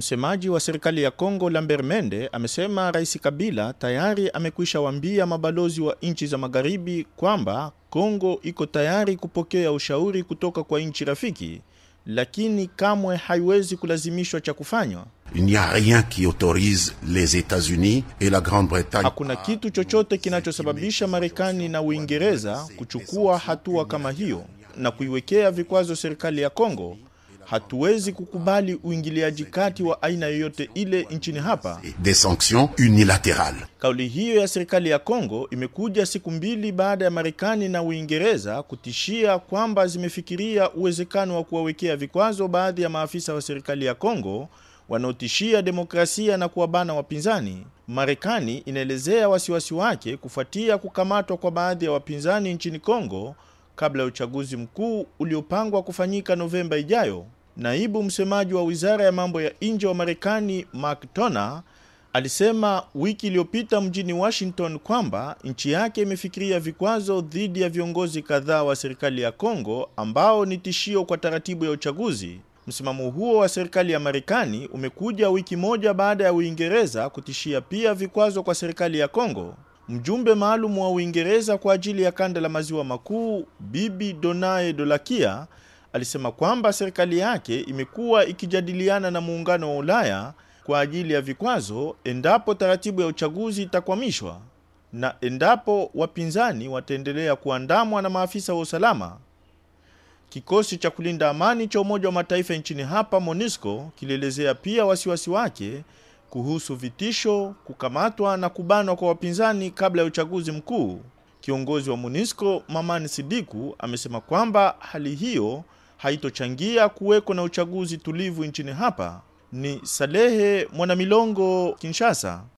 [0.00, 5.96] Msemaji wa serikali ya Kongo Lambert Mende amesema Rais Kabila tayari amekwisha waambia mabalozi wa
[6.02, 11.60] nchi za magharibi kwamba Kongo iko tayari kupokea ushauri kutoka kwa nchi rafiki,
[12.06, 15.06] lakini kamwe haiwezi kulazimishwa cha kufanywa.
[15.34, 19.02] Il n'y a rien qui autorise les États-Unis et la Grande-Bretagne.
[19.04, 24.44] Hakuna kitu chochote kinachosababisha Marekani na Uingereza kuchukua hatua kama hiyo
[24.76, 26.96] na kuiwekea vikwazo serikali ya Kongo.
[27.50, 31.80] Hatuwezi kukubali uingiliaji kati wa aina yoyote ile nchini hapa.
[31.98, 33.62] Des sanctions unilatérales.
[33.78, 39.38] Kauli hiyo ya serikali ya Kongo imekuja siku mbili baada ya Marekani na Uingereza kutishia
[39.38, 44.48] kwamba zimefikiria uwezekano wa kuwawekea vikwazo baadhi ya maafisa wa serikali ya Kongo
[44.88, 47.66] wanaotishia demokrasia na kuwabana wapinzani.
[47.88, 53.34] Marekani inaelezea wasiwasi wake kufuatia kukamatwa kwa baadhi ya wapinzani nchini Kongo
[53.76, 57.26] kabla ya uchaguzi mkuu uliopangwa kufanyika Novemba ijayo.
[57.60, 61.62] Naibu msemaji wa wizara ya mambo ya nje wa Marekani Mark Toner
[62.12, 68.76] alisema wiki iliyopita mjini Washington kwamba nchi yake imefikiria vikwazo dhidi ya viongozi kadhaa wa
[68.76, 72.40] serikali ya Kongo ambao ni tishio kwa taratibu ya uchaguzi.
[72.66, 78.42] Msimamo huo wa serikali ya Marekani umekuja wiki moja baada ya Uingereza kutishia pia vikwazo
[78.42, 79.54] kwa serikali ya Kongo.
[79.88, 85.46] Mjumbe maalum wa Uingereza kwa ajili ya kanda la maziwa makuu Bibi Donae Dolakia
[85.92, 90.32] alisema kwamba serikali yake imekuwa ikijadiliana na muungano wa Ulaya
[90.64, 94.40] kwa ajili ya vikwazo endapo taratibu ya uchaguzi itakwamishwa
[94.92, 99.16] na endapo wapinzani wataendelea kuandamwa na maafisa wa usalama.
[100.28, 105.84] Kikosi cha kulinda amani cha Umoja wa Mataifa nchini hapa MONUSCO kilielezea pia wasiwasi wake
[106.30, 111.00] kuhusu vitisho, kukamatwa na kubanwa kwa wapinzani kabla ya uchaguzi mkuu.
[111.40, 115.64] Kiongozi wa MONUSCO Mamani Sidiku amesema kwamba hali hiyo
[116.02, 119.20] haitochangia kuweko na uchaguzi tulivu nchini hapa.
[119.52, 122.42] Ni Salehe Mwanamilongo, Kinshasa.